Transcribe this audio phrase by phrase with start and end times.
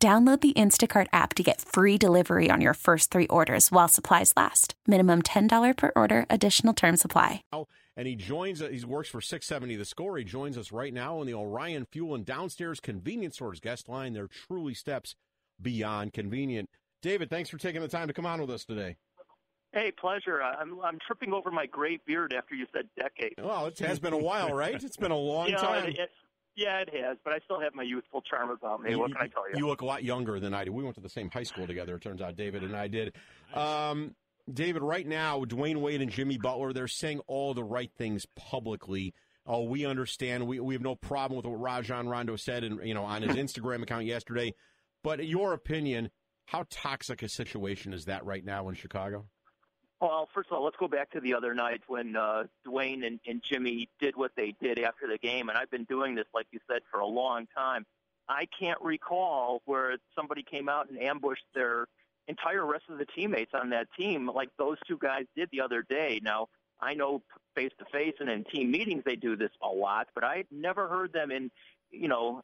[0.00, 4.32] Download the Instacart app to get free delivery on your first three orders while supplies
[4.36, 4.76] last.
[4.86, 7.42] Minimum $10 per order, additional term supply.
[7.96, 10.16] And he joins, he works for 670 The Score.
[10.16, 14.12] He joins us right now on the Orion Fuel and Downstairs Convenience Stores guest line.
[14.12, 15.16] They're truly steps
[15.60, 16.70] beyond convenient.
[17.02, 18.98] David, thanks for taking the time to come on with us today.
[19.72, 20.40] Hey, pleasure.
[20.40, 23.34] I'm I'm tripping over my gray beard after you said decade.
[23.42, 24.80] Well, it has been a while, right?
[24.82, 25.88] It's been a long You know, time.
[25.88, 26.10] it- it-
[26.58, 28.96] yeah, it has, but I still have my youthful charm about me.
[28.96, 29.56] what can I tell you?
[29.56, 30.72] You look a lot younger than I do.
[30.72, 31.94] We went to the same high school together.
[31.94, 33.14] It turns out David and I did.
[33.54, 34.16] Um,
[34.52, 39.14] David, right now, Dwyane Wade and Jimmy Butler, they're saying all the right things publicly.
[39.46, 40.48] Oh, we understand.
[40.48, 43.36] We we have no problem with what Rajon Rondo said, and you know, on his
[43.56, 44.52] Instagram account yesterday.
[45.04, 46.10] But in your opinion,
[46.46, 49.26] how toxic a situation is that right now in Chicago?
[50.00, 53.18] Well, first of all, let's go back to the other night when uh, Dwyane and,
[53.26, 56.46] and Jimmy did what they did after the game, and I've been doing this, like
[56.52, 57.84] you said, for a long time.
[58.28, 61.86] I can't recall where somebody came out and ambushed their
[62.28, 65.82] entire rest of the teammates on that team like those two guys did the other
[65.82, 66.20] day.
[66.22, 66.48] Now,
[66.80, 67.22] I know
[67.56, 70.86] face to face and in team meetings they do this a lot, but I never
[70.86, 71.50] heard them in,
[71.90, 72.42] you know,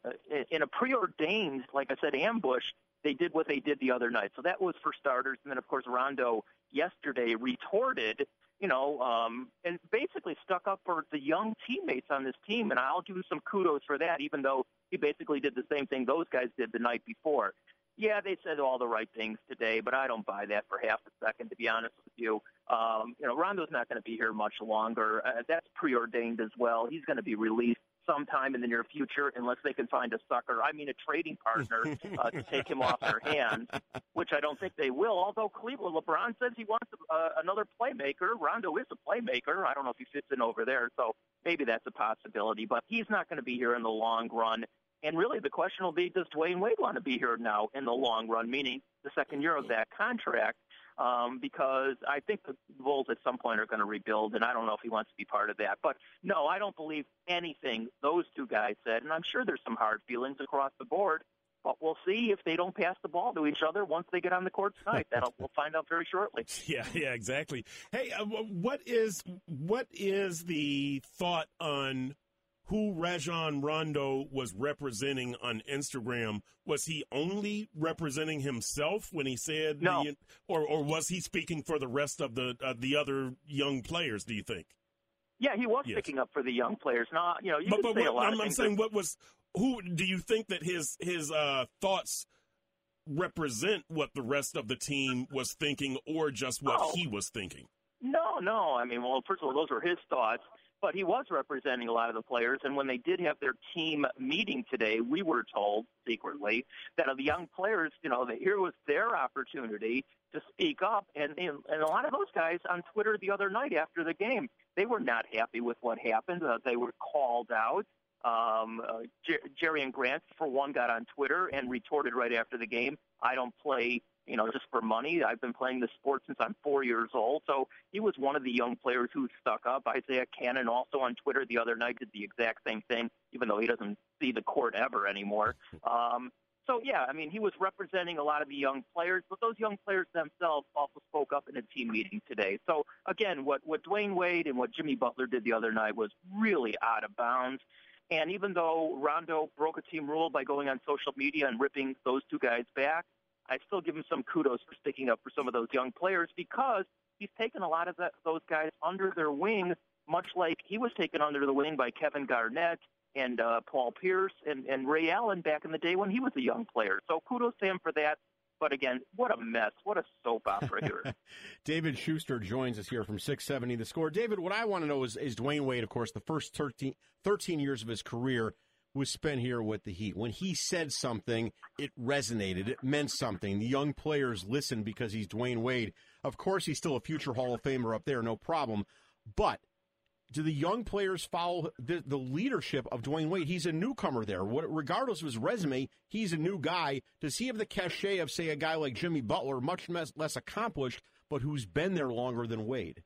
[0.49, 2.63] in a preordained, like I said, ambush.
[3.03, 4.31] They did what they did the other night.
[4.35, 5.37] So that was for starters.
[5.43, 6.43] And then, of course, Rondo
[6.75, 8.27] yesterday retorted,
[8.59, 12.71] you know, um, and basically stuck up for the young teammates on this team.
[12.71, 15.87] And I'll give him some kudos for that, even though he basically did the same
[15.87, 17.53] thing those guys did the night before.
[17.97, 20.99] Yeah, they said all the right things today, but I don't buy that for half
[21.07, 22.41] a second, to be honest with you.
[22.69, 25.25] Um, you know, Rondo's not going to be here much longer.
[25.25, 26.87] Uh, that's preordained as well.
[26.89, 30.19] He's going to be released sometime in the near future unless they can find a
[30.29, 33.69] sucker, I mean a trading partner, uh, to take him off their hands,
[34.13, 35.17] which I don't think they will.
[35.17, 38.39] Although Cleveland, LeBron says he wants uh, another playmaker.
[38.39, 39.65] Rondo is a playmaker.
[39.65, 42.65] I don't know if he fits in over there, so maybe that's a possibility.
[42.65, 44.65] But he's not going to be here in the long run.
[45.03, 47.85] And really, the question will be: Does Dwyane Wade want to be here now in
[47.85, 50.57] the long run, meaning the second year of that contract?
[50.97, 54.53] Um, because I think the Bulls at some point are going to rebuild, and I
[54.53, 55.79] don't know if he wants to be part of that.
[55.83, 59.75] But no, I don't believe anything those two guys said, and I'm sure there's some
[59.75, 61.23] hard feelings across the board.
[61.65, 64.31] But we'll see if they don't pass the ball to each other once they get
[64.31, 65.07] on the court tonight.
[65.11, 66.45] That'll we'll find out very shortly.
[66.67, 67.65] Yeah, yeah, exactly.
[67.91, 72.15] Hey, uh, what is what is the thought on
[72.67, 76.41] who Rajon Rondo was representing on Instagram?
[76.65, 80.15] Was he only representing himself when he said no, the,
[80.47, 84.23] or or was he speaking for the rest of the uh, the other young players?
[84.23, 84.67] Do you think?
[85.37, 85.95] Yeah, he was yes.
[85.95, 87.07] picking up for the young players.
[87.13, 89.17] Not you know, you but, but say what, a lot I'm, I'm saying, what was
[89.55, 89.81] who?
[89.81, 92.25] Do you think that his his uh, thoughts
[93.07, 96.91] represent what the rest of the team was thinking, or just what oh.
[96.95, 97.67] he was thinking?
[98.01, 98.75] No, no.
[98.75, 100.43] I mean, well, first of all, those were his thoughts,
[100.85, 102.59] but he was representing a lot of the players.
[102.63, 106.63] And when they did have their team meeting today, we were told secretly
[106.95, 111.07] that the young players, you know, that here was their opportunity to speak up.
[111.15, 114.47] And, and a lot of those guys on Twitter the other night after the game,
[114.77, 116.43] they were not happy with what happened.
[116.43, 117.87] Uh, they were called out.
[118.23, 122.67] Um, uh, Jer- Jerian Grant, for one, got on Twitter and retorted right after the
[122.67, 122.95] game.
[123.23, 125.23] I don't play you know, just for money.
[125.23, 127.43] I've been playing the sport since I'm four years old.
[127.47, 129.83] So he was one of the young players who stuck up.
[129.87, 133.59] Isaiah Canaan also on Twitter the other night did the exact same thing, even though
[133.59, 135.55] he doesn't see the court ever anymore.
[135.85, 136.31] Um,
[136.67, 139.53] so yeah, I mean, he was representing a lot of the young players, but those
[139.57, 142.57] young players themselves also spoke up in a team meeting today.
[142.67, 146.09] So again, what what Dwyane Wade and what Jimmy Butler did the other night was
[146.35, 147.61] really out of bounds.
[148.11, 151.95] And even though Rondo broke a team rule by going on social media and ripping
[152.05, 153.05] those two guys back,
[153.49, 156.29] I still give him some kudos for sticking up for some of those young players
[156.35, 156.85] because
[157.19, 159.73] he's taken a lot of that, those guys under their wing,
[160.07, 162.79] much like he was taken under the wing by Kevin Garnett
[163.15, 166.31] and uh, Paul Pierce and, and Ray Allen back in the day when he was
[166.37, 166.99] a young player.
[167.07, 168.17] So kudos to him for that.
[168.59, 169.71] But again, what a mess.
[169.83, 171.13] What a soap opera here.
[171.65, 174.09] David Schuster joins us here from 670 The Score.
[174.09, 176.93] David, what I want to know is, is Dwyane Wade, of course, the first 13,
[177.23, 178.53] 13 years of his career
[178.95, 180.15] was spent here with the Heat.
[180.15, 182.69] When he said something, it resonated.
[182.69, 183.59] It meant something.
[183.59, 185.93] The young players listened because he's Dwyane Wade.
[186.23, 188.85] Of course, he's still a future Hall of Famer up there, no problem.
[189.35, 189.59] But
[190.31, 193.47] do the young players follow the, the leadership of Dwyane Wade?
[193.47, 194.43] He's a newcomer there.
[194.43, 197.01] What, regardless of his resume, he's a new guy.
[197.21, 200.35] Does he have the cachet of, say, a guy like Jimmy Butler, much less, less
[200.35, 203.03] accomplished, but who's been there longer than Wade?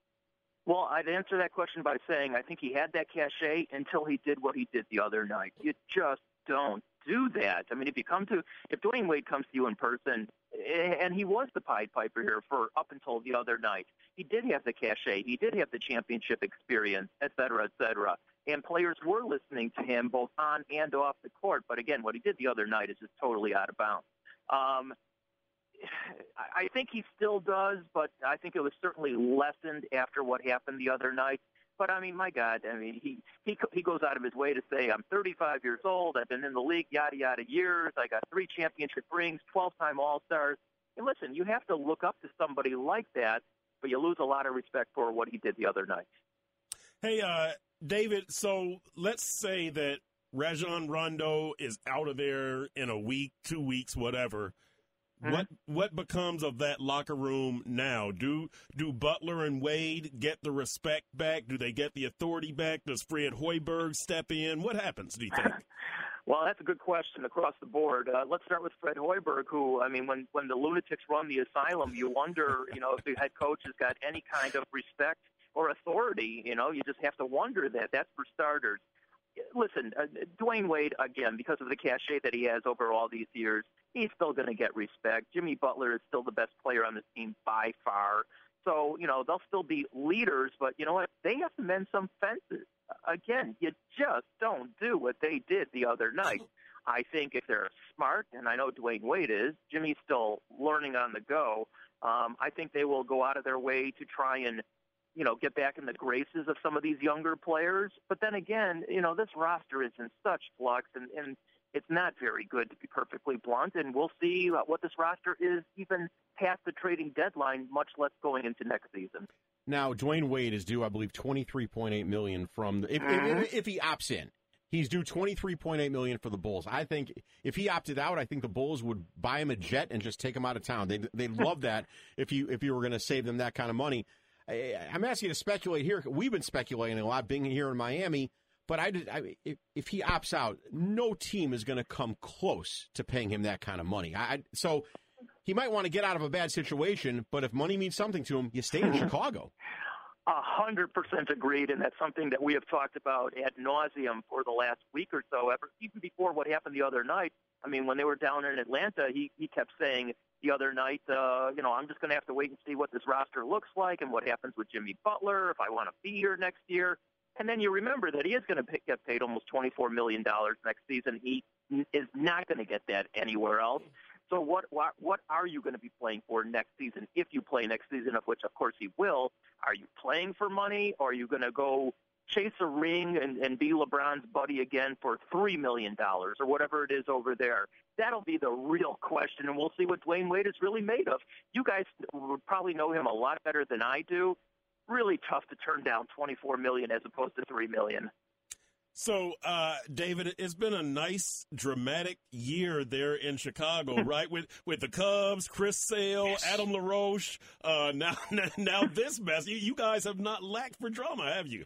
[0.66, 4.20] Well, I'd answer that question by saying I think he had that cachet until he
[4.24, 5.54] did what he did the other night.
[5.62, 7.66] You just don't do that.
[7.72, 10.28] I mean, if you come to, if Dwyane Wade comes to you in person,
[11.02, 14.46] and he was the Pied Piper here for up until the other night, he did
[14.46, 18.16] have the cachet, he did have the championship experience, et cetera, et cetera.
[18.48, 21.64] And players were listening to him both on and off the court.
[21.68, 24.06] But again, what he did the other night is just totally out of bounds.
[24.50, 24.94] Um,
[26.38, 30.80] I think he still does, but I think it was certainly lessened after what happened
[30.80, 31.42] the other night.
[31.78, 34.54] But I mean, my God, I mean, he he he goes out of his way
[34.54, 36.18] to say, "I'm 35 years old.
[36.18, 37.94] I've been in the league yada yada years.
[37.98, 40.58] I got three championship rings, 12-time All-Stars."
[40.98, 43.42] And listen, you have to look up to somebody like that,
[43.82, 46.08] but you lose a lot of respect for what he did the other night.
[47.02, 47.52] Hey, uh,
[47.86, 48.26] David.
[48.30, 50.00] So let's say that
[50.34, 54.54] Rajon Rondo is out of there in a week, two weeks, whatever.
[55.24, 55.34] Mm-hmm.
[55.34, 58.12] What what becomes of that locker room now?
[58.12, 61.44] Do do Butler and Wade get the respect back?
[61.48, 62.82] Do they get the authority back?
[62.86, 64.62] Does Fred Hoiberg step in?
[64.62, 65.16] What happens?
[65.16, 65.50] Do you think?
[66.26, 68.08] well, that's a good question across the board.
[68.08, 71.40] Uh, let's start with Fred Hoiberg, who I mean, when when the lunatics run the
[71.40, 75.20] asylum, you wonder, you know, if the head coach has got any kind of respect
[75.54, 76.44] or authority.
[76.46, 77.90] You know, you just have to wonder that.
[77.92, 78.80] That's for starters
[79.56, 80.06] listen, uh,
[80.42, 83.64] Dwyane Wade again because of the cachet that he has over all these years,
[83.94, 85.28] he's still going to get respect.
[85.34, 88.24] Jimmy Butler is still the best player on the team by far.
[88.66, 91.10] So you know they'll still be leaders, but you know what?
[91.24, 92.68] They have to mend some fences.
[93.08, 96.42] Again, you just don't do what they did the other night.
[96.88, 101.14] I think if they're smart, and I know Dwyane Wade is, Jimmy's still learning on
[101.14, 101.68] the go.
[102.02, 104.64] Um, I think they will go out of their way to try and
[105.16, 107.92] you know, get back in the graces of some of these younger players.
[108.08, 111.36] But then again, you know, this roster is in such flux and, and
[111.74, 113.74] it's not very good to be perfectly blunt.
[113.76, 118.46] And we'll see what this roster is even past the trading deadline, much less going
[118.46, 119.28] into next season.
[119.68, 123.02] Now, Dwyane Wade is due, I believe, twenty three point eight million from the, if,
[123.02, 123.40] mm-hmm.
[123.40, 124.32] if, if he opts in.
[124.72, 126.66] He's due twenty three point eight million for the Bulls.
[126.68, 127.14] I think
[127.44, 130.20] if he opted out, I think the Bulls would buy him a jet and just
[130.20, 130.88] take him out of town.
[130.88, 131.86] They they love that
[132.18, 134.06] if you if you were going to save them that kind of money.
[134.48, 136.04] I, am asking you to speculate here.
[136.08, 138.32] We've been speculating a lot being here in Miami,
[138.70, 142.16] but I, did, I if, if, he opts out, no team is going to come
[142.22, 144.16] close to paying him that kind of money.
[144.16, 144.86] I, so
[145.44, 148.24] he might want to get out of a bad situation, but if money means something
[148.26, 149.52] to him, you stay in Chicago.
[150.28, 154.44] A hundred percent agreed, and that's something that we have talked about ad nauseum for
[154.46, 155.50] the last week or so.
[155.50, 157.34] Ever even before what happened the other night.
[157.66, 160.14] I mean, when they were down in Atlanta, he he kept saying
[160.44, 162.76] the other night, uh, you know, I'm just going to have to wait and see
[162.76, 165.94] what this roster looks like and what happens with Jimmy Butler if I want to
[166.04, 167.00] be here next year.
[167.40, 170.24] And then you remember that he is going to get paid almost $24 million
[170.66, 171.20] next season.
[171.24, 171.44] He
[171.94, 173.84] is not going to get that anywhere else.
[174.30, 177.42] So what, what what are you going to be playing for next season if you
[177.42, 179.32] play next season, of which of course he will?
[179.66, 181.96] Are you playing for money, or are you going to go
[182.30, 186.84] chase a ring and, and be LeBron's buddy again for three million dollars or whatever
[186.84, 187.66] it is over there.
[187.98, 191.20] That'll be the real question, and we'll see what Dwyane Wade is really made of.
[191.54, 191.86] You guys
[192.48, 194.38] probably know him a lot better than I do.
[194.90, 198.10] Really tough to turn down twenty four million as opposed to three million.
[198.94, 204.30] So, uh, David, it's been a nice, dramatic year there in Chicago, right?
[204.30, 206.44] With with the Cubs, Chris Sale, yes.
[206.46, 207.40] Adam LaRoche.
[207.64, 208.18] Uh, now,
[208.58, 209.48] now this mess.
[209.48, 211.64] You, you guys have not lacked for drama, have you?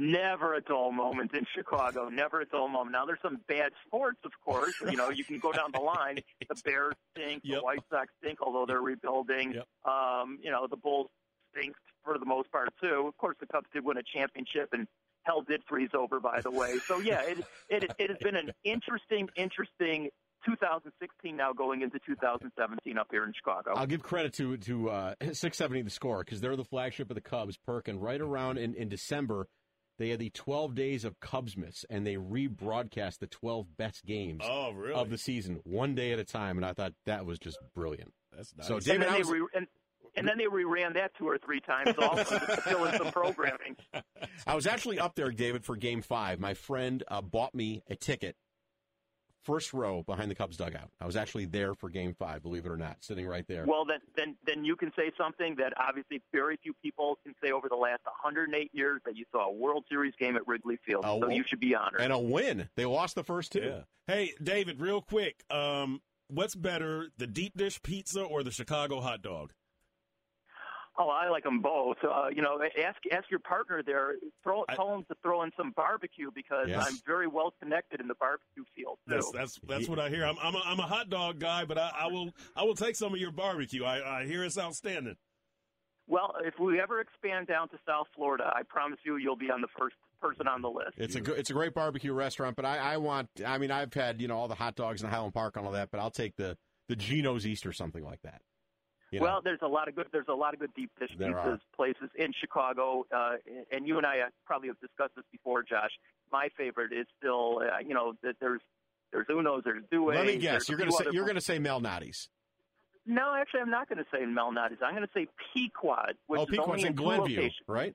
[0.00, 2.08] Never a dull moment in Chicago.
[2.08, 2.92] Never a dull moment.
[2.92, 4.74] Now there's some bad sports, of course.
[4.88, 6.20] You know, you can go down the line.
[6.48, 7.42] The Bears stink.
[7.44, 7.58] Yep.
[7.58, 9.54] The White Sox stink, although they're rebuilding.
[9.54, 9.92] Yep.
[9.92, 11.08] Um, you know, the Bulls
[11.50, 11.74] stink
[12.04, 13.06] for the most part too.
[13.06, 14.86] Of course, the Cubs did win a championship, and
[15.22, 16.78] hell did freeze over, by the way.
[16.86, 17.38] So yeah, it
[17.68, 20.10] it it has been an interesting, interesting
[20.46, 23.74] 2016 now going into 2017 up here in Chicago.
[23.74, 27.20] I'll give credit to to uh, 670 the score because they're the flagship of the
[27.20, 27.56] Cubs.
[27.56, 29.48] Perkin right around in, in December
[29.98, 34.70] they had the 12 days of Cubsmas, and they rebroadcast the 12 best games oh,
[34.70, 34.94] really?
[34.94, 36.56] of the season one day at a time.
[36.56, 38.12] And I thought that was just brilliant.
[38.34, 38.68] That's nice.
[38.68, 39.66] So, David, and then, re- and,
[40.18, 43.76] and then they reran that two or three times also to fill in some programming.
[44.46, 46.40] I was actually up there, David, for Game Five.
[46.40, 48.36] My friend uh, bought me a ticket
[49.48, 50.90] first row behind the Cubs dugout.
[51.00, 53.64] I was actually there for Game Five, believe it or not, sitting right there.
[53.66, 57.50] Well, then, then, then you can say something that obviously very few people can say
[57.50, 61.04] over the last 108 years that you saw a World Series game at Wrigley Field.
[61.04, 62.02] A so you should be honored.
[62.02, 62.68] And a win.
[62.76, 63.60] They lost the first two.
[63.60, 63.80] Yeah.
[64.06, 69.22] Hey, David, real quick, um, what's better, the deep dish pizza or the Chicago hot
[69.22, 69.52] dog?
[71.00, 71.96] Oh, I like them both.
[72.02, 74.16] Uh, you know, ask ask your partner there.
[74.42, 76.84] Throw I- tell him to throw in some barbecue because Yes.
[76.86, 79.14] I'm very well connected in the barbecue field too.
[79.14, 80.24] That's that's that's what I hear.
[80.24, 82.96] I'm I'm a, I'm a hot dog guy, but I, I will I will take
[82.96, 83.84] some of your barbecue.
[83.84, 85.16] I, I hear it's outstanding.
[86.08, 89.60] Well, if we ever expand down to South Florida, I promise you, you'll be on
[89.60, 90.94] the first person on the list.
[90.96, 93.28] It's a good, it's a great barbecue restaurant, but I, I want.
[93.46, 95.72] I mean, I've had you know all the hot dogs in Highland Park and all
[95.72, 96.56] that, but I'll take the
[96.88, 98.40] the Geno's East or something like that.
[99.10, 99.24] You know?
[99.24, 100.06] Well, there's a lot of good.
[100.12, 101.60] There's a lot of good deep dish There pizzas are.
[101.74, 103.36] places in Chicago, uh,
[103.72, 105.90] and you and I uh, probably have discussed this before, Josh.
[106.30, 108.60] My favorite is still, uh, you know, that there's
[109.12, 110.16] there's Uno's, there's Dewey.
[110.16, 110.68] let me guess.
[110.68, 112.28] You're gonna say you're gonna say Malnati's.
[113.06, 114.80] No, actually, I'm not going to say Malnati's.
[114.84, 117.66] I'm going to say Pequod, which oh, is Pequod's only in Glenview, locations.
[117.66, 117.94] right?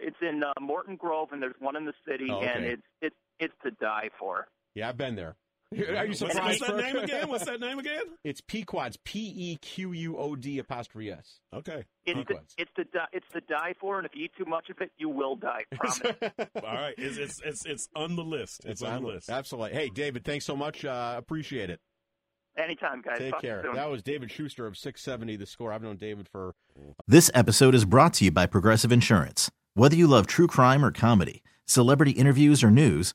[0.00, 3.16] It's in uh, Morton Grove, and there's one in the city, Oh, and it's it's
[3.38, 4.48] it's to die for.
[4.74, 5.36] Yeah, I've been there.
[5.76, 6.60] Are you surprised?
[6.60, 7.28] what's that name again?
[7.28, 8.02] What's that name again?
[8.24, 8.96] It's Pequod's.
[9.04, 11.40] P E Q U O D apostrophe S.
[11.54, 11.84] Okay.
[12.04, 12.54] It's to, Pequod's.
[12.58, 13.06] it's the die.
[13.12, 15.64] It's to die for, and if you eat too much of it, you will die.
[15.72, 16.00] Promise.
[16.56, 16.94] All right.
[16.98, 18.62] It's it's it's, it's on the list.
[18.64, 19.30] It's, on the list.
[19.30, 19.72] Absolutely.
[19.72, 20.84] Hey, David, thanks so much.
[20.84, 21.80] Uh, appreciate it.
[22.58, 23.18] Anytime, guys.
[23.18, 23.62] Take Talk care.
[23.62, 23.74] soon.
[23.74, 25.72] That was David Schuster of 670 The Score.
[25.72, 26.54] I've known David for
[27.06, 29.50] This episode is brought to you by Progressive Insurance.
[29.74, 33.14] Whether you love true crime or comedy, celebrity interviews or news,